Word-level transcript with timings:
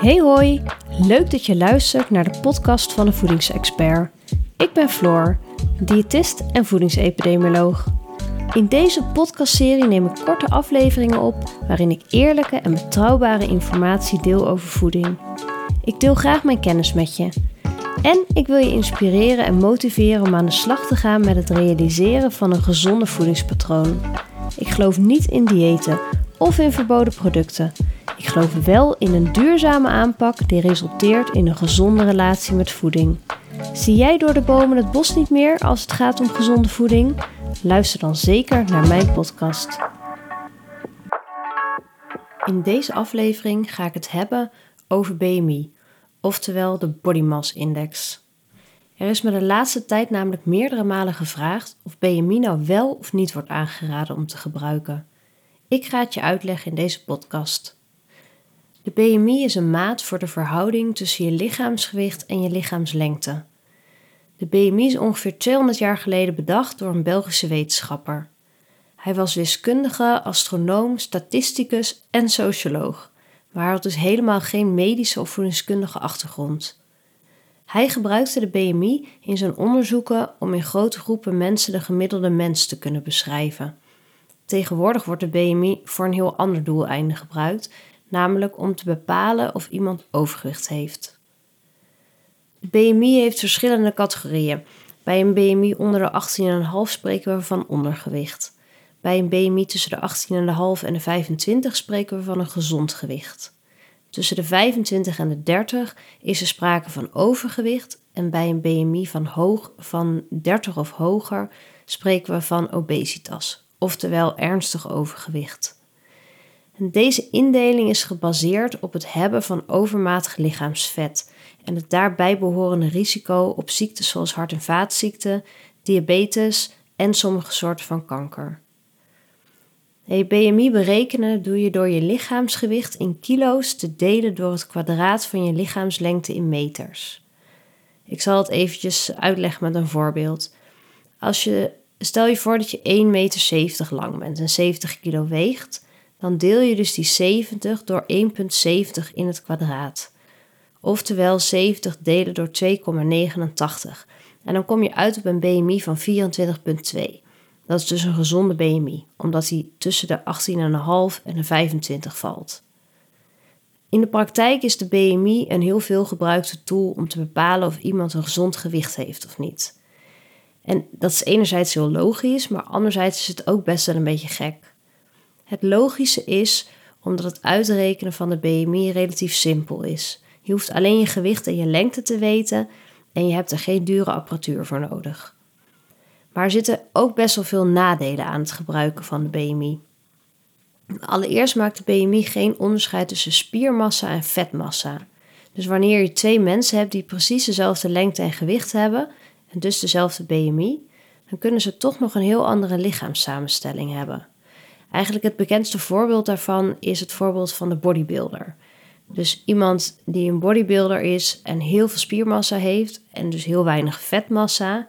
Hey 0.00 0.20
hoi, 0.20 0.62
leuk 1.00 1.30
dat 1.30 1.46
je 1.46 1.56
luistert 1.56 2.10
naar 2.10 2.32
de 2.32 2.38
podcast 2.40 2.92
van 2.92 3.06
een 3.06 3.12
voedingsexpert. 3.12 4.10
Ik 4.56 4.72
ben 4.72 4.88
Floor, 4.88 5.38
diëtist 5.80 6.42
en 6.52 6.64
voedingsepidemioloog. 6.64 7.86
In 8.52 8.66
deze 8.66 9.02
podcastserie 9.12 9.86
neem 9.86 10.06
ik 10.06 10.12
korte 10.24 10.46
afleveringen 10.46 11.20
op 11.20 11.34
waarin 11.66 11.90
ik 11.90 12.02
eerlijke 12.10 12.56
en 12.56 12.74
betrouwbare 12.74 13.46
informatie 13.46 14.22
deel 14.22 14.48
over 14.48 14.68
voeding. 14.68 15.18
Ik 15.84 16.00
deel 16.00 16.14
graag 16.14 16.44
mijn 16.44 16.60
kennis 16.60 16.92
met 16.92 17.16
je. 17.16 17.28
En 18.02 18.24
ik 18.32 18.46
wil 18.46 18.58
je 18.58 18.72
inspireren 18.72 19.44
en 19.44 19.54
motiveren 19.54 20.26
om 20.26 20.34
aan 20.34 20.46
de 20.46 20.52
slag 20.52 20.86
te 20.86 20.96
gaan 20.96 21.20
met 21.20 21.36
het 21.36 21.50
realiseren 21.50 22.32
van 22.32 22.52
een 22.52 22.62
gezonde 22.62 23.06
voedingspatroon. 23.06 24.00
Ik 24.56 24.68
geloof 24.68 24.98
niet 24.98 25.26
in 25.26 25.44
diëten 25.44 25.98
of 26.36 26.58
in 26.58 26.72
verboden 26.72 27.14
producten. 27.14 27.72
Ik 28.18 28.26
geloof 28.26 28.64
wel 28.64 28.96
in 28.96 29.14
een 29.14 29.32
duurzame 29.32 29.88
aanpak 29.88 30.48
die 30.48 30.60
resulteert 30.60 31.30
in 31.30 31.46
een 31.46 31.56
gezonde 31.56 32.04
relatie 32.04 32.54
met 32.54 32.70
voeding. 32.70 33.18
Zie 33.72 33.96
jij 33.96 34.18
door 34.18 34.34
de 34.34 34.40
bomen 34.40 34.76
het 34.76 34.90
bos 34.90 35.14
niet 35.14 35.30
meer 35.30 35.58
als 35.58 35.80
het 35.80 35.92
gaat 35.92 36.20
om 36.20 36.28
gezonde 36.28 36.68
voeding? 36.68 37.24
Luister 37.62 38.00
dan 38.00 38.16
zeker 38.16 38.64
naar 38.64 38.86
mijn 38.86 39.12
podcast. 39.12 39.78
In 42.44 42.62
deze 42.62 42.94
aflevering 42.94 43.74
ga 43.74 43.84
ik 43.84 43.94
het 43.94 44.10
hebben 44.10 44.50
over 44.88 45.16
BMI, 45.16 45.72
oftewel 46.20 46.78
de 46.78 46.88
Body 46.88 47.20
Mass 47.20 47.52
Index. 47.52 48.24
Er 48.96 49.08
is 49.08 49.22
me 49.22 49.30
de 49.30 49.42
laatste 49.42 49.84
tijd 49.84 50.10
namelijk 50.10 50.44
meerdere 50.44 50.84
malen 50.84 51.14
gevraagd 51.14 51.76
of 51.82 51.98
BMI 51.98 52.38
nou 52.38 52.66
wel 52.66 52.90
of 52.90 53.12
niet 53.12 53.32
wordt 53.32 53.48
aangeraden 53.48 54.16
om 54.16 54.26
te 54.26 54.36
gebruiken. 54.36 55.06
Ik 55.68 55.84
ga 55.84 55.98
het 55.98 56.14
je 56.14 56.20
uitleggen 56.20 56.70
in 56.70 56.76
deze 56.76 57.04
podcast. 57.04 57.77
De 58.88 59.02
BMI 59.02 59.44
is 59.44 59.54
een 59.54 59.70
maat 59.70 60.02
voor 60.02 60.18
de 60.18 60.26
verhouding 60.26 60.96
tussen 60.96 61.24
je 61.24 61.30
lichaamsgewicht 61.30 62.26
en 62.26 62.42
je 62.42 62.50
lichaamslengte. 62.50 63.44
De 64.36 64.46
BMI 64.46 64.86
is 64.86 64.98
ongeveer 64.98 65.38
200 65.38 65.78
jaar 65.78 65.98
geleden 65.98 66.34
bedacht 66.34 66.78
door 66.78 66.94
een 66.94 67.02
Belgische 67.02 67.46
wetenschapper. 67.46 68.28
Hij 68.96 69.14
was 69.14 69.34
wiskundige, 69.34 70.22
astronoom, 70.22 70.98
statisticus 70.98 72.06
en 72.10 72.28
socioloog, 72.28 73.12
maar 73.52 73.70
had 73.70 73.82
dus 73.82 73.96
helemaal 73.96 74.40
geen 74.40 74.74
medische 74.74 75.20
of 75.20 75.30
voedingskundige 75.30 75.98
achtergrond. 75.98 76.80
Hij 77.64 77.88
gebruikte 77.88 78.40
de 78.40 78.46
BMI 78.46 79.08
in 79.20 79.36
zijn 79.36 79.56
onderzoeken 79.56 80.30
om 80.38 80.54
in 80.54 80.62
grote 80.62 80.98
groepen 80.98 81.36
mensen 81.36 81.72
de 81.72 81.80
gemiddelde 81.80 82.30
mens 82.30 82.66
te 82.66 82.78
kunnen 82.78 83.02
beschrijven. 83.02 83.78
Tegenwoordig 84.44 85.04
wordt 85.04 85.20
de 85.20 85.28
BMI 85.28 85.80
voor 85.84 86.04
een 86.04 86.12
heel 86.12 86.36
ander 86.36 86.64
doeleinde 86.64 87.14
gebruikt, 87.14 87.70
namelijk 88.08 88.58
om 88.58 88.74
te 88.74 88.84
bepalen 88.84 89.54
of 89.54 89.68
iemand 89.68 90.06
overgewicht 90.10 90.68
heeft. 90.68 91.18
De 92.58 92.68
BMI 92.70 93.20
heeft 93.20 93.38
verschillende 93.38 93.94
categorieën. 93.94 94.62
Bij 95.02 95.20
een 95.20 95.34
BMI 95.34 95.74
onder 95.74 96.00
de 96.00 96.22
18,5 96.86 96.90
spreken 96.90 97.36
we 97.36 97.42
van 97.42 97.66
ondergewicht. 97.66 98.56
Bij 99.00 99.18
een 99.18 99.28
BMI 99.28 99.66
tussen 99.66 99.90
de 99.90 100.76
18,5 100.80 100.86
en 100.86 100.92
de 100.92 101.00
25 101.00 101.76
spreken 101.76 102.16
we 102.16 102.22
van 102.22 102.40
een 102.40 102.50
gezond 102.50 102.94
gewicht. 102.94 103.56
Tussen 104.10 104.36
de 104.36 104.44
25 104.44 105.18
en 105.18 105.28
de 105.28 105.42
30 105.42 105.96
is 106.20 106.40
er 106.40 106.46
sprake 106.46 106.90
van 106.90 107.14
overgewicht 107.14 108.00
en 108.12 108.30
bij 108.30 108.48
een 108.48 108.60
BMI 108.60 109.06
van, 109.06 109.26
hoog, 109.26 109.72
van 109.78 110.24
30 110.30 110.78
of 110.78 110.90
hoger 110.90 111.48
spreken 111.84 112.34
we 112.34 112.40
van 112.40 112.70
obesitas, 112.70 113.68
oftewel 113.78 114.36
ernstig 114.36 114.90
overgewicht. 114.90 115.77
Deze 116.80 117.28
indeling 117.30 117.88
is 117.88 118.04
gebaseerd 118.04 118.80
op 118.80 118.92
het 118.92 119.12
hebben 119.12 119.42
van 119.42 119.62
overmatig 119.66 120.36
lichaamsvet 120.36 121.32
en 121.64 121.74
het 121.74 121.90
daarbij 121.90 122.38
behorende 122.38 122.88
risico 122.88 123.54
op 123.56 123.70
ziektes 123.70 124.08
zoals 124.08 124.34
hart- 124.34 124.52
en 124.52 124.60
vaatziekten, 124.60 125.44
diabetes 125.82 126.72
en 126.96 127.14
sommige 127.14 127.52
soorten 127.52 127.86
van 127.86 128.04
kanker. 128.04 128.60
Je 130.04 130.26
BMI 130.26 130.70
berekenen 130.70 131.42
doe 131.42 131.62
je 131.62 131.70
door 131.70 131.88
je 131.88 132.00
lichaamsgewicht 132.00 132.94
in 132.94 133.18
kilo's 133.20 133.74
te 133.74 133.96
delen 133.96 134.34
door 134.34 134.52
het 134.52 134.66
kwadraat 134.66 135.26
van 135.26 135.44
je 135.44 135.52
lichaamslengte 135.52 136.34
in 136.34 136.48
meters. 136.48 137.26
Ik 138.04 138.22
zal 138.22 138.38
het 138.38 138.48
eventjes 138.48 139.16
uitleggen 139.16 139.64
met 139.64 139.74
een 139.74 139.88
voorbeeld. 139.88 140.54
Als 141.18 141.44
je, 141.44 141.72
stel 141.98 142.26
je 142.26 142.36
voor 142.36 142.58
dat 142.58 142.70
je 142.70 142.78
1,70 142.78 143.06
meter 143.06 143.88
lang 143.90 144.18
bent 144.18 144.38
en 144.38 144.48
70 144.48 145.00
kilo 145.00 145.26
weegt, 145.26 145.86
dan 146.18 146.36
deel 146.36 146.60
je 146.60 146.76
dus 146.76 146.94
die 146.94 147.04
70 147.04 147.84
door 147.84 148.02
1,70 148.02 149.12
in 149.14 149.26
het 149.26 149.42
kwadraat. 149.42 150.12
Oftewel 150.80 151.38
70 151.38 151.96
delen 151.98 152.34
door 152.34 152.50
2,89. 152.64 154.06
En 154.44 154.54
dan 154.54 154.64
kom 154.64 154.82
je 154.82 154.94
uit 154.94 155.18
op 155.18 155.24
een 155.24 155.40
BMI 155.40 155.80
van 155.80 155.98
24,2. 155.98 157.26
Dat 157.66 157.80
is 157.80 157.86
dus 157.86 158.02
een 158.02 158.14
gezonde 158.14 158.54
BMI, 158.54 159.04
omdat 159.16 159.48
die 159.48 159.74
tussen 159.78 160.08
de 160.08 160.18
18,5 160.18 161.22
en 161.24 161.34
de 161.34 161.44
25 161.44 162.18
valt. 162.18 162.62
In 163.88 164.00
de 164.00 164.06
praktijk 164.06 164.62
is 164.62 164.76
de 164.76 164.88
BMI 164.88 165.44
een 165.48 165.62
heel 165.62 165.80
veel 165.80 166.04
gebruikte 166.04 166.62
tool 166.62 166.90
om 166.90 167.08
te 167.08 167.18
bepalen 167.18 167.68
of 167.68 167.78
iemand 167.78 168.14
een 168.14 168.22
gezond 168.22 168.56
gewicht 168.56 168.96
heeft 168.96 169.26
of 169.26 169.38
niet. 169.38 169.80
En 170.62 170.86
dat 170.90 171.10
is 171.10 171.24
enerzijds 171.24 171.74
heel 171.74 171.90
logisch, 171.90 172.48
maar 172.48 172.62
anderzijds 172.62 173.20
is 173.20 173.26
het 173.26 173.46
ook 173.46 173.64
best 173.64 173.86
wel 173.86 173.96
een 173.96 174.04
beetje 174.04 174.28
gek. 174.28 174.74
Het 175.48 175.62
logische 175.62 176.24
is 176.24 176.68
omdat 177.02 177.24
het 177.24 177.42
uitrekenen 177.42 178.12
van 178.12 178.30
de 178.30 178.36
BMI 178.36 178.90
relatief 178.90 179.34
simpel 179.34 179.82
is. 179.82 180.22
Je 180.40 180.52
hoeft 180.52 180.72
alleen 180.72 180.98
je 180.98 181.06
gewicht 181.06 181.46
en 181.46 181.56
je 181.56 181.66
lengte 181.66 182.02
te 182.02 182.18
weten 182.18 182.68
en 183.12 183.28
je 183.28 183.34
hebt 183.34 183.50
er 183.50 183.58
geen 183.58 183.84
dure 183.84 184.12
apparatuur 184.12 184.66
voor 184.66 184.80
nodig. 184.80 185.36
Maar 186.32 186.44
er 186.44 186.50
zitten 186.50 186.80
ook 186.92 187.14
best 187.14 187.34
wel 187.34 187.44
veel 187.44 187.66
nadelen 187.66 188.24
aan 188.24 188.40
het 188.40 188.50
gebruiken 188.50 189.04
van 189.04 189.22
de 189.22 189.28
BMI. 189.28 189.80
Allereerst 191.00 191.56
maakt 191.56 191.76
de 191.76 191.92
BMI 191.92 192.22
geen 192.22 192.58
onderscheid 192.58 193.08
tussen 193.08 193.32
spiermassa 193.32 194.08
en 194.08 194.22
vetmassa. 194.22 195.06
Dus 195.52 195.66
wanneer 195.66 196.00
je 196.00 196.12
twee 196.12 196.40
mensen 196.40 196.78
hebt 196.78 196.92
die 196.92 197.02
precies 197.02 197.44
dezelfde 197.44 197.88
lengte 197.88 198.22
en 198.22 198.32
gewicht 198.32 198.72
hebben, 198.72 199.08
en 199.48 199.60
dus 199.60 199.78
dezelfde 199.78 200.24
BMI, 200.24 200.88
dan 201.30 201.38
kunnen 201.38 201.60
ze 201.60 201.76
toch 201.76 201.98
nog 201.98 202.14
een 202.14 202.22
heel 202.22 202.46
andere 202.46 202.78
lichaamssamenstelling 202.78 203.92
hebben. 203.92 204.28
Eigenlijk 204.90 205.24
het 205.24 205.36
bekendste 205.36 205.78
voorbeeld 205.78 206.26
daarvan 206.26 206.76
is 206.80 207.00
het 207.00 207.12
voorbeeld 207.12 207.52
van 207.52 207.68
de 207.68 207.76
bodybuilder. 207.76 208.56
Dus 209.06 209.42
iemand 209.46 210.00
die 210.04 210.30
een 210.30 210.38
bodybuilder 210.38 211.00
is 211.00 211.40
en 211.42 211.60
heel 211.60 211.88
veel 211.88 211.98
spiermassa 211.98 212.56
heeft 212.56 213.02
en 213.12 213.30
dus 213.30 213.44
heel 213.44 213.64
weinig 213.64 214.00
vetmassa, 214.00 214.88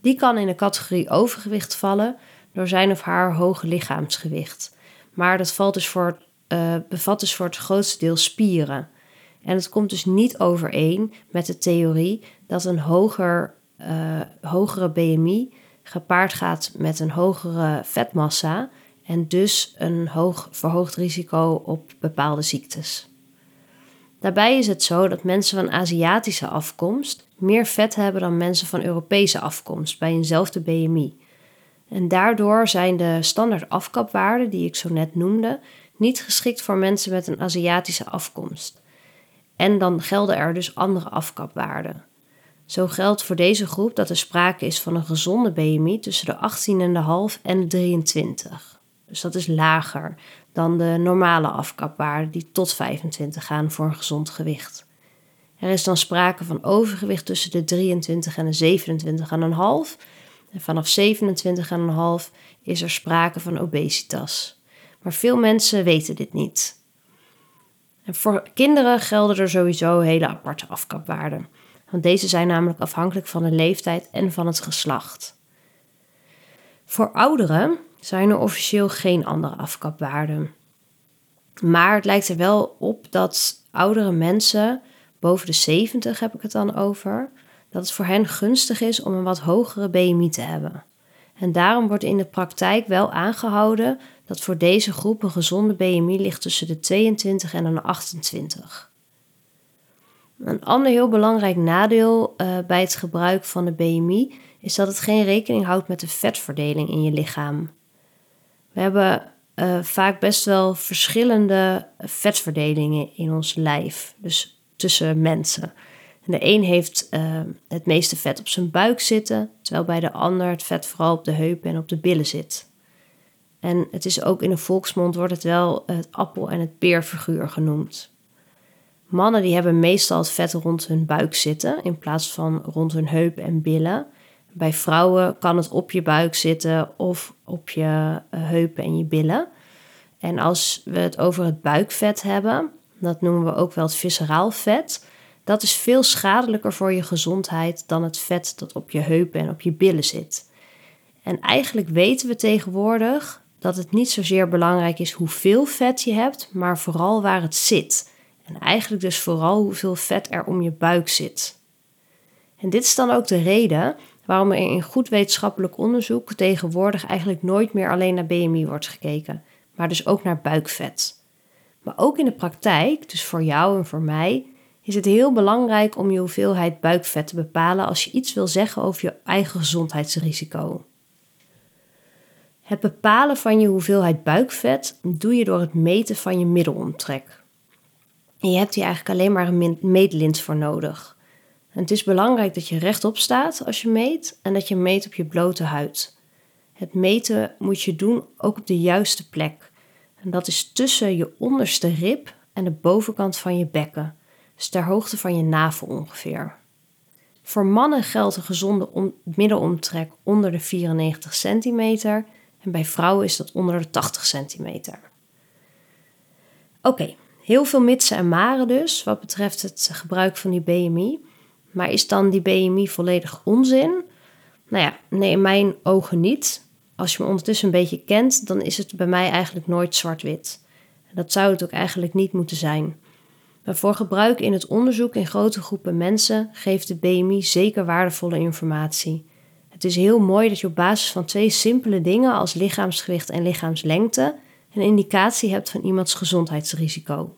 die 0.00 0.14
kan 0.14 0.38
in 0.38 0.46
de 0.46 0.54
categorie 0.54 1.10
overgewicht 1.10 1.74
vallen 1.74 2.16
door 2.52 2.68
zijn 2.68 2.90
of 2.90 3.00
haar 3.00 3.34
hoge 3.34 3.66
lichaamsgewicht. 3.66 4.76
Maar 5.14 5.38
dat 5.38 5.52
valt 5.52 5.74
dus 5.74 5.88
voor, 5.88 6.18
uh, 6.48 6.74
bevat 6.88 7.20
dus 7.20 7.34
voor 7.34 7.46
het 7.46 7.56
grootste 7.56 7.98
deel 7.98 8.16
spieren. 8.16 8.88
En 9.44 9.54
het 9.54 9.68
komt 9.68 9.90
dus 9.90 10.04
niet 10.04 10.38
overeen 10.38 11.12
met 11.30 11.46
de 11.46 11.58
theorie 11.58 12.22
dat 12.46 12.64
een 12.64 12.78
hoger, 12.78 13.54
uh, 13.80 14.20
hogere 14.42 14.90
BMI 14.90 15.52
gepaard 15.82 16.32
gaat 16.32 16.72
met 16.76 17.00
een 17.00 17.10
hogere 17.10 17.80
vetmassa 17.84 18.70
en 19.10 19.28
dus 19.28 19.74
een 19.78 20.08
hoog 20.08 20.48
verhoogd 20.50 20.94
risico 20.94 21.62
op 21.64 21.92
bepaalde 22.00 22.42
ziektes. 22.42 23.08
Daarbij 24.20 24.58
is 24.58 24.66
het 24.66 24.82
zo 24.82 25.08
dat 25.08 25.24
mensen 25.24 25.58
van 25.58 25.70
Aziatische 25.70 26.46
afkomst 26.46 27.28
meer 27.38 27.66
vet 27.66 27.94
hebben 27.94 28.20
dan 28.20 28.36
mensen 28.36 28.66
van 28.66 28.82
Europese 28.82 29.40
afkomst 29.40 29.98
bij 29.98 30.10
eenzelfde 30.10 30.60
BMI. 30.60 31.18
En 31.88 32.08
daardoor 32.08 32.68
zijn 32.68 32.96
de 32.96 33.18
standaard 33.20 33.68
afkapwaarden 33.68 34.50
die 34.50 34.66
ik 34.66 34.76
zo 34.76 34.88
net 34.92 35.14
noemde 35.14 35.60
niet 35.96 36.22
geschikt 36.22 36.62
voor 36.62 36.76
mensen 36.76 37.12
met 37.12 37.26
een 37.26 37.40
Aziatische 37.40 38.04
afkomst. 38.04 38.82
En 39.56 39.78
dan 39.78 40.02
gelden 40.02 40.36
er 40.36 40.54
dus 40.54 40.74
andere 40.74 41.08
afkapwaarden. 41.08 42.04
Zo 42.66 42.86
geldt 42.86 43.22
voor 43.22 43.36
deze 43.36 43.66
groep 43.66 43.96
dat 43.96 44.10
er 44.10 44.16
sprake 44.16 44.66
is 44.66 44.80
van 44.80 44.94
een 44.94 45.04
gezonde 45.04 45.52
BMI 45.52 46.00
tussen 46.00 46.26
de 46.26 47.34
18,5 47.36 47.42
en 47.42 47.60
de 47.60 47.66
23. 47.66 48.79
Dus 49.10 49.20
dat 49.20 49.34
is 49.34 49.46
lager 49.46 50.14
dan 50.52 50.78
de 50.78 50.96
normale 50.98 51.48
afkapwaarde 51.48 52.30
die 52.30 52.50
tot 52.52 52.74
25 52.74 53.46
gaan 53.46 53.70
voor 53.70 53.86
een 53.86 53.94
gezond 53.94 54.30
gewicht. 54.30 54.86
Er 55.58 55.70
is 55.70 55.84
dan 55.84 55.96
sprake 55.96 56.44
van 56.44 56.64
overgewicht 56.64 57.26
tussen 57.26 57.50
de 57.50 57.64
23 57.64 58.36
en 58.36 58.50
de 58.50 58.80
27,5 59.94 60.02
en 60.52 60.60
vanaf 60.60 60.96
27,5 62.24 62.30
is 62.62 62.82
er 62.82 62.90
sprake 62.90 63.40
van 63.40 63.58
obesitas. 63.58 64.60
Maar 65.02 65.12
veel 65.12 65.36
mensen 65.36 65.84
weten 65.84 66.14
dit 66.14 66.32
niet. 66.32 66.78
En 68.04 68.14
voor 68.14 68.42
kinderen 68.54 69.00
gelden 69.00 69.36
er 69.36 69.50
sowieso 69.50 70.00
hele 70.00 70.26
aparte 70.28 70.66
afkapwaarden, 70.66 71.48
want 71.90 72.02
deze 72.02 72.28
zijn 72.28 72.46
namelijk 72.46 72.80
afhankelijk 72.80 73.26
van 73.26 73.42
de 73.42 73.50
leeftijd 73.50 74.08
en 74.10 74.32
van 74.32 74.46
het 74.46 74.60
geslacht. 74.60 75.38
Voor 76.84 77.12
ouderen 77.12 77.78
zijn 78.00 78.30
er 78.30 78.38
officieel 78.38 78.88
geen 78.88 79.26
andere 79.26 79.56
afkapwaarden. 79.56 80.54
Maar 81.60 81.94
het 81.94 82.04
lijkt 82.04 82.28
er 82.28 82.36
wel 82.36 82.76
op 82.78 83.06
dat 83.10 83.64
oudere 83.70 84.12
mensen, 84.12 84.82
boven 85.18 85.46
de 85.46 85.52
70 85.52 86.20
heb 86.20 86.34
ik 86.34 86.42
het 86.42 86.52
dan 86.52 86.74
over, 86.74 87.30
dat 87.70 87.82
het 87.82 87.92
voor 87.92 88.04
hen 88.04 88.26
gunstig 88.26 88.80
is 88.80 89.02
om 89.02 89.12
een 89.12 89.22
wat 89.22 89.38
hogere 89.38 89.88
BMI 89.88 90.28
te 90.28 90.40
hebben. 90.40 90.84
En 91.34 91.52
daarom 91.52 91.88
wordt 91.88 92.04
in 92.04 92.16
de 92.16 92.24
praktijk 92.24 92.86
wel 92.86 93.12
aangehouden 93.12 93.98
dat 94.26 94.40
voor 94.40 94.58
deze 94.58 94.92
groep 94.92 95.22
een 95.22 95.30
gezonde 95.30 95.74
BMI 95.74 96.20
ligt 96.20 96.42
tussen 96.42 96.66
de 96.66 96.78
22 96.78 97.54
en 97.54 97.74
de 97.74 97.82
28. 97.82 98.90
Een 100.38 100.64
ander 100.64 100.90
heel 100.90 101.08
belangrijk 101.08 101.56
nadeel 101.56 102.34
uh, 102.36 102.58
bij 102.66 102.80
het 102.80 102.94
gebruik 102.94 103.44
van 103.44 103.64
de 103.64 103.72
BMI 103.72 104.34
is 104.60 104.74
dat 104.74 104.86
het 104.86 105.00
geen 105.00 105.24
rekening 105.24 105.64
houdt 105.64 105.88
met 105.88 106.00
de 106.00 106.08
vetverdeling 106.08 106.88
in 106.88 107.02
je 107.02 107.12
lichaam. 107.12 107.70
We 108.72 108.80
hebben 108.80 109.32
uh, 109.54 109.82
vaak 109.82 110.20
best 110.20 110.44
wel 110.44 110.74
verschillende 110.74 111.88
vetverdelingen 111.98 113.16
in 113.16 113.32
ons 113.32 113.54
lijf, 113.54 114.14
dus 114.16 114.62
tussen 114.76 115.20
mensen. 115.20 115.72
En 116.26 116.32
de 116.32 116.38
een 116.40 116.62
heeft 116.62 117.06
uh, 117.10 117.40
het 117.68 117.86
meeste 117.86 118.16
vet 118.16 118.40
op 118.40 118.48
zijn 118.48 118.70
buik 118.70 119.00
zitten, 119.00 119.50
terwijl 119.62 119.84
bij 119.84 120.00
de 120.00 120.12
ander 120.12 120.48
het 120.48 120.62
vet 120.62 120.86
vooral 120.86 121.16
op 121.16 121.24
de 121.24 121.32
heupen 121.32 121.70
en 121.70 121.78
op 121.78 121.88
de 121.88 121.96
billen 121.96 122.26
zit. 122.26 122.70
En 123.60 123.88
het 123.90 124.04
is 124.04 124.22
ook 124.22 124.42
in 124.42 124.50
de 124.50 124.56
volksmond 124.56 125.14
wordt 125.14 125.32
het 125.32 125.42
wel 125.42 125.82
het 125.86 126.08
appel- 126.10 126.50
en 126.50 126.60
het 126.60 126.78
peerfiguur 126.78 127.48
genoemd. 127.48 128.10
Mannen 129.06 129.42
die 129.42 129.54
hebben 129.54 129.78
meestal 129.78 130.18
het 130.18 130.30
vet 130.30 130.52
rond 130.52 130.86
hun 130.86 131.06
buik 131.06 131.34
zitten 131.34 131.82
in 131.82 131.98
plaats 131.98 132.32
van 132.32 132.62
rond 132.64 132.92
hun 132.92 133.08
heupen 133.08 133.42
en 133.42 133.62
billen. 133.62 134.06
Bij 134.52 134.72
vrouwen 134.72 135.38
kan 135.38 135.56
het 135.56 135.68
op 135.68 135.90
je 135.90 136.02
buik 136.02 136.34
zitten 136.34 136.98
of 136.98 137.34
op 137.44 137.70
je 137.70 138.20
eh, 138.30 138.48
heupen 138.48 138.84
en 138.84 138.98
je 138.98 139.04
billen. 139.04 139.48
En 140.18 140.38
als 140.38 140.82
we 140.84 140.98
het 140.98 141.18
over 141.18 141.44
het 141.44 141.62
buikvet 141.62 142.22
hebben, 142.22 142.70
dat 142.98 143.20
noemen 143.20 143.44
we 143.44 143.54
ook 143.54 143.72
wel 143.72 143.84
het 143.84 143.94
visceraal 143.94 144.50
vet. 144.50 145.06
Dat 145.44 145.62
is 145.62 145.72
veel 145.72 146.02
schadelijker 146.02 146.72
voor 146.72 146.92
je 146.92 147.02
gezondheid 147.02 147.84
dan 147.86 148.02
het 148.02 148.18
vet 148.18 148.52
dat 148.56 148.72
op 148.72 148.90
je 148.90 149.00
heupen 149.00 149.40
en 149.40 149.48
op 149.48 149.60
je 149.60 149.72
billen 149.72 150.04
zit. 150.04 150.50
En 151.22 151.40
eigenlijk 151.40 151.88
weten 151.88 152.28
we 152.28 152.36
tegenwoordig 152.36 153.42
dat 153.58 153.76
het 153.76 153.92
niet 153.92 154.10
zozeer 154.10 154.48
belangrijk 154.48 154.98
is 154.98 155.12
hoeveel 155.12 155.64
vet 155.64 156.02
je 156.02 156.12
hebt, 156.12 156.50
maar 156.52 156.78
vooral 156.78 157.22
waar 157.22 157.42
het 157.42 157.54
zit. 157.54 158.10
En 158.44 158.58
eigenlijk 158.58 159.02
dus 159.02 159.18
vooral 159.18 159.62
hoeveel 159.62 159.94
vet 159.94 160.32
er 160.32 160.44
om 160.44 160.62
je 160.62 160.70
buik 160.70 161.08
zit. 161.08 161.58
En 162.56 162.70
dit 162.70 162.82
is 162.82 162.94
dan 162.94 163.10
ook 163.10 163.26
de 163.26 163.42
reden 163.42 163.96
waarom 164.30 164.52
er 164.52 164.58
in 164.58 164.82
goed 164.82 165.08
wetenschappelijk 165.08 165.78
onderzoek 165.78 166.32
tegenwoordig 166.32 167.06
eigenlijk 167.06 167.42
nooit 167.42 167.72
meer 167.72 167.90
alleen 167.90 168.14
naar 168.14 168.26
BMI 168.26 168.66
wordt 168.66 168.88
gekeken, 168.88 169.42
maar 169.74 169.88
dus 169.88 170.06
ook 170.06 170.22
naar 170.22 170.40
buikvet. 170.40 171.14
Maar 171.82 171.94
ook 171.96 172.18
in 172.18 172.24
de 172.24 172.32
praktijk, 172.32 173.10
dus 173.10 173.24
voor 173.24 173.42
jou 173.42 173.78
en 173.78 173.86
voor 173.86 174.00
mij, 174.00 174.46
is 174.82 174.94
het 174.94 175.04
heel 175.04 175.32
belangrijk 175.32 175.98
om 175.98 176.10
je 176.10 176.18
hoeveelheid 176.18 176.80
buikvet 176.80 177.26
te 177.26 177.34
bepalen 177.34 177.86
als 177.86 178.04
je 178.04 178.10
iets 178.10 178.34
wil 178.34 178.46
zeggen 178.46 178.82
over 178.82 179.04
je 179.04 179.14
eigen 179.24 179.60
gezondheidsrisico. 179.60 180.84
Het 182.60 182.80
bepalen 182.80 183.36
van 183.36 183.60
je 183.60 183.68
hoeveelheid 183.68 184.22
buikvet 184.22 184.98
doe 185.02 185.34
je 185.34 185.44
door 185.44 185.60
het 185.60 185.74
meten 185.74 186.16
van 186.16 186.38
je 186.38 186.46
middelomtrek. 186.46 187.42
Je 188.36 188.56
hebt 188.56 188.74
hier 188.74 188.84
eigenlijk 188.84 189.18
alleen 189.18 189.32
maar 189.32 189.48
een 189.48 189.78
meetlint 189.80 190.40
voor 190.40 190.56
nodig. 190.56 191.18
Het 191.70 191.90
is 191.90 192.04
belangrijk 192.04 192.54
dat 192.54 192.68
je 192.68 192.78
rechtop 192.78 193.18
staat 193.18 193.64
als 193.66 193.82
je 193.82 193.88
meet 193.88 194.38
en 194.42 194.52
dat 194.52 194.68
je 194.68 194.76
meet 194.76 195.06
op 195.06 195.14
je 195.14 195.24
blote 195.24 195.64
huid. 195.64 196.18
Het 196.72 196.94
meten 196.94 197.54
moet 197.58 197.82
je 197.82 197.96
doen 197.96 198.24
ook 198.36 198.58
op 198.58 198.66
de 198.66 198.80
juiste 198.80 199.28
plek. 199.28 199.70
En 200.22 200.30
dat 200.30 200.46
is 200.46 200.72
tussen 200.72 201.16
je 201.16 201.32
onderste 201.38 201.88
rib 201.88 202.34
en 202.52 202.64
de 202.64 202.70
bovenkant 202.70 203.36
van 203.36 203.58
je 203.58 203.66
bekken, 203.66 204.16
dus 204.56 204.68
ter 204.68 204.84
hoogte 204.84 205.18
van 205.18 205.36
je 205.36 205.42
navel 205.42 205.86
ongeveer. 205.86 206.56
Voor 207.42 207.66
mannen 207.66 208.02
geldt 208.02 208.36
een 208.36 208.42
gezonde 208.42 209.12
middelomtrek 209.24 210.12
onder 210.22 210.50
de 210.50 210.60
94 210.60 211.34
centimeter 211.34 212.24
en 212.60 212.70
bij 212.70 212.84
vrouwen 212.84 213.24
is 213.24 213.36
dat 213.36 213.52
onder 213.52 213.78
de 213.78 213.90
80 213.90 214.26
centimeter. 214.26 214.98
Oké, 216.82 217.14
heel 217.42 217.64
veel 217.64 217.80
mitsen 217.80 218.16
en 218.16 218.28
maren 218.28 218.68
dus 218.68 219.04
wat 219.04 219.20
betreft 219.20 219.62
het 219.62 219.90
gebruik 219.92 220.36
van 220.36 220.50
die 220.50 220.60
BMI. 220.60 221.20
Maar 221.70 221.90
is 221.90 222.06
dan 222.06 222.30
die 222.30 222.40
BMI 222.40 222.88
volledig 222.88 223.40
onzin? 223.44 224.02
Nou 224.68 224.84
ja, 224.84 224.98
nee, 225.08 225.30
in 225.30 225.40
mijn 225.40 225.74
ogen 225.82 226.20
niet. 226.20 226.68
Als 226.96 227.16
je 227.16 227.22
me 227.22 227.28
ondertussen 227.28 227.66
een 227.66 227.80
beetje 227.80 228.04
kent, 228.04 228.46
dan 228.46 228.62
is 228.62 228.78
het 228.78 228.96
bij 228.96 229.06
mij 229.06 229.30
eigenlijk 229.30 229.66
nooit 229.66 229.94
zwart-wit. 229.94 230.64
Dat 231.14 231.32
zou 231.32 231.52
het 231.52 231.62
ook 231.62 231.70
eigenlijk 231.70 232.14
niet 232.14 232.32
moeten 232.32 232.56
zijn. 232.56 232.96
Maar 233.64 233.76
voor 233.76 233.94
gebruik 233.94 234.40
in 234.40 234.52
het 234.52 234.66
onderzoek 234.66 235.14
in 235.14 235.26
grote 235.26 235.62
groepen 235.62 235.96
mensen 235.96 236.50
geeft 236.52 236.88
de 236.88 236.96
BMI 236.96 237.42
zeker 237.42 237.84
waardevolle 237.84 238.38
informatie. 238.38 239.26
Het 239.68 239.84
is 239.84 239.96
heel 239.96 240.18
mooi 240.18 240.48
dat 240.48 240.60
je 240.60 240.66
op 240.66 240.74
basis 240.74 241.12
van 241.12 241.24
twee 241.24 241.50
simpele 241.50 242.00
dingen 242.00 242.34
als 242.34 242.54
lichaamsgewicht 242.54 243.30
en 243.30 243.42
lichaamslengte 243.42 244.34
een 244.74 244.82
indicatie 244.82 245.52
hebt 245.52 245.70
van 245.70 245.82
iemands 245.82 246.14
gezondheidsrisico. 246.14 247.34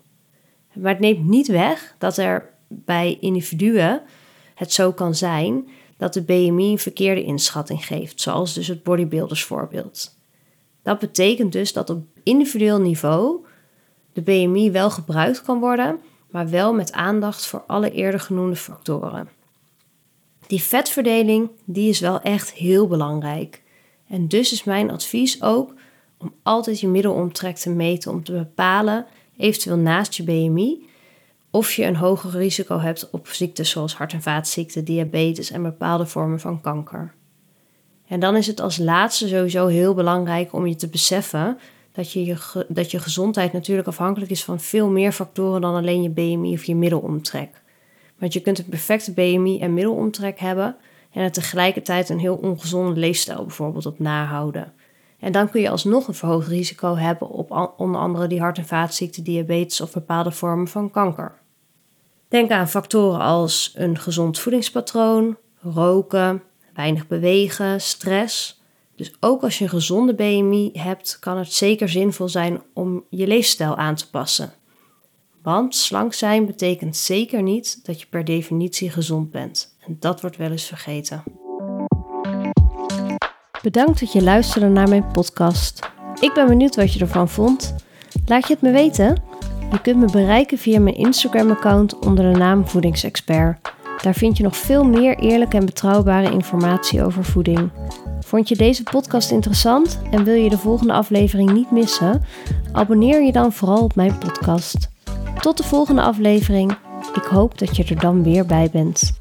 Maar 0.73 0.93
het 0.93 1.01
neemt 1.01 1.29
niet 1.29 1.47
weg 1.47 1.95
dat 1.99 2.17
er 2.17 2.51
bij 2.69 3.19
individuen 3.21 4.03
het 4.55 4.73
zo 4.73 4.93
kan 4.93 5.15
zijn 5.15 5.69
dat 5.97 6.15
de 6.15 6.23
BMI 6.23 6.71
een 6.71 6.79
verkeerde 6.79 7.23
inschatting 7.23 7.87
geeft, 7.87 8.21
zoals 8.21 8.55
dus 8.55 8.67
het 8.67 8.83
bodybuildersvoorbeeld. 8.83 10.15
Dat 10.83 10.99
betekent 10.99 11.53
dus 11.53 11.73
dat 11.73 11.91
op 11.91 12.05
individueel 12.23 12.81
niveau 12.81 13.45
de 14.13 14.23
BMI 14.23 14.71
wel 14.71 14.91
gebruikt 14.91 15.43
kan 15.43 15.61
worden, 15.61 16.01
maar 16.31 16.51
wel 16.51 16.75
met 16.75 16.93
aandacht 16.93 17.47
voor 17.47 17.65
alle 17.67 17.91
eerder 17.91 18.21
genoemde 18.21 18.57
factoren. 18.57 19.29
Die 20.47 20.63
vetverdeling 20.63 21.51
die 21.65 21.89
is 21.89 22.01
wel 22.01 22.21
echt 22.21 22.53
heel 22.53 22.87
belangrijk. 22.87 23.63
En 24.09 24.29
dus 24.29 24.53
is 24.53 24.65
mijn 24.65 24.91
advies 24.91 25.43
ook 25.43 25.75
om 26.19 26.35
altijd 26.43 26.81
je 26.81 26.89
middelomtrek 26.89 27.57
te 27.57 27.71
meten 27.71 28.11
om 28.11 28.25
te 28.25 28.33
bepalen, 28.33 29.07
eventueel 29.37 29.77
naast 29.77 30.15
je 30.15 30.23
BMI, 30.23 30.87
of 31.53 31.73
je 31.73 31.85
een 31.85 31.97
hoger 31.97 32.31
risico 32.31 32.79
hebt 32.79 33.11
op 33.11 33.29
ziektes 33.29 33.71
zoals 33.71 33.95
hart- 33.95 34.13
en 34.13 34.23
vaatziekten, 34.23 34.85
diabetes 34.85 35.51
en 35.51 35.63
bepaalde 35.63 36.07
vormen 36.07 36.41
van 36.41 36.61
kanker. 36.61 37.15
En 38.07 38.21
dan 38.21 38.37
is 38.37 38.47
het 38.47 38.61
als 38.61 38.79
laatste 38.79 39.29
sowieso 39.29 39.67
heel 39.67 39.95
belangrijk 39.95 40.53
om 40.53 40.67
je 40.67 40.77
te 40.77 40.89
beseffen 40.89 41.59
dat 41.93 42.13
je, 42.13 42.25
je, 42.25 42.67
dat 42.69 42.91
je 42.91 42.99
gezondheid 42.99 43.53
natuurlijk 43.53 43.89
afhankelijk 43.89 44.31
is 44.31 44.45
van 44.45 44.61
veel 44.61 44.89
meer 44.89 45.13
factoren 45.13 45.61
dan 45.61 45.75
alleen 45.75 46.03
je 46.03 46.11
BMI 46.11 46.53
of 46.53 46.65
je 46.65 46.75
middelomtrek. 46.75 47.63
Want 48.19 48.33
je 48.33 48.41
kunt 48.41 48.59
een 48.59 48.65
perfecte 48.65 49.13
BMI 49.13 49.61
en 49.61 49.75
middelomtrek 49.75 50.39
hebben 50.39 50.77
en 51.13 51.23
er 51.23 51.33
tegelijkertijd 51.33 52.09
een 52.09 52.19
heel 52.19 52.37
ongezonde 52.37 53.01
leefstijl 53.01 53.45
bijvoorbeeld 53.45 53.87
op 53.87 53.99
nahouden. 53.99 54.73
En 55.19 55.33
dan 55.33 55.51
kun 55.51 55.61
je 55.61 55.71
alsnog 55.71 56.09
een 56.09 56.15
verhoogd 56.15 56.49
risico 56.49 56.97
hebben 56.97 57.29
op 57.29 57.75
onder 57.77 58.01
andere 58.01 58.27
die 58.27 58.41
hart- 58.41 58.59
en 58.59 58.67
vaatziekten, 58.67 59.25
diabetes 59.25 59.81
of 59.81 59.93
bepaalde 59.93 60.31
vormen 60.31 60.69
van 60.69 60.91
kanker. 60.91 61.41
Denk 62.33 62.51
aan 62.51 62.69
factoren 62.69 63.21
als 63.21 63.73
een 63.75 63.99
gezond 63.99 64.39
voedingspatroon, 64.39 65.37
roken, 65.61 66.43
weinig 66.75 67.07
bewegen, 67.07 67.81
stress. 67.81 68.63
Dus 68.97 69.13
ook 69.21 69.43
als 69.43 69.59
je 69.59 69.65
een 69.65 69.71
gezonde 69.71 70.15
BMI 70.15 70.71
hebt, 70.73 71.19
kan 71.19 71.39
het 71.39 71.53
zeker 71.53 71.89
zinvol 71.89 72.29
zijn 72.29 72.63
om 72.75 73.05
je 73.11 73.27
leefstijl 73.27 73.77
aan 73.77 73.95
te 73.95 74.11
passen. 74.11 74.53
Want 75.43 75.75
slank 75.75 76.13
zijn 76.13 76.47
betekent 76.47 76.97
zeker 76.97 77.43
niet 77.43 77.87
dat 77.87 78.01
je 78.01 78.07
per 78.11 78.25
definitie 78.25 78.91
gezond 78.91 79.31
bent. 79.31 79.77
En 79.87 79.97
dat 80.01 80.21
wordt 80.21 80.37
wel 80.37 80.51
eens 80.51 80.67
vergeten. 80.67 81.23
Bedankt 83.63 84.01
dat 84.01 84.13
je 84.13 84.23
luisterde 84.23 84.69
naar 84.69 84.89
mijn 84.89 85.13
podcast. 85.13 85.91
Ik 86.21 86.33
ben 86.35 86.47
benieuwd 86.47 86.77
wat 86.77 86.93
je 86.93 87.01
ervan 87.01 87.29
vond. 87.29 87.75
Laat 88.27 88.47
je 88.47 88.53
het 88.53 88.63
me 88.63 88.71
weten. 88.71 89.32
Je 89.73 89.81
kunt 89.81 89.99
me 89.99 90.07
bereiken 90.07 90.59
via 90.59 90.81
mijn 90.81 90.97
Instagram-account 90.97 91.99
onder 91.99 92.33
de 92.33 92.39
naam 92.39 92.69
Voedingsexpert. 92.69 93.71
Daar 94.03 94.15
vind 94.15 94.37
je 94.37 94.43
nog 94.43 94.57
veel 94.57 94.85
meer 94.85 95.19
eerlijke 95.19 95.57
en 95.57 95.67
betrouwbare 95.67 96.31
informatie 96.31 97.05
over 97.05 97.25
voeding. 97.25 97.71
Vond 98.21 98.49
je 98.49 98.57
deze 98.57 98.83
podcast 98.83 99.31
interessant 99.31 100.01
en 100.11 100.25
wil 100.25 100.35
je 100.35 100.51
de 100.51 100.59
volgende 100.59 100.93
aflevering 100.93 101.53
niet 101.53 101.71
missen? 101.71 102.25
Abonneer 102.73 103.23
je 103.23 103.33
dan 103.33 103.53
vooral 103.53 103.83
op 103.83 103.95
mijn 103.95 104.19
podcast. 104.19 104.89
Tot 105.41 105.57
de 105.57 105.65
volgende 105.65 106.03
aflevering. 106.03 106.77
Ik 107.15 107.25
hoop 107.25 107.59
dat 107.59 107.77
je 107.77 107.85
er 107.85 108.01
dan 108.01 108.23
weer 108.23 108.47
bij 108.47 108.69
bent. 108.73 109.13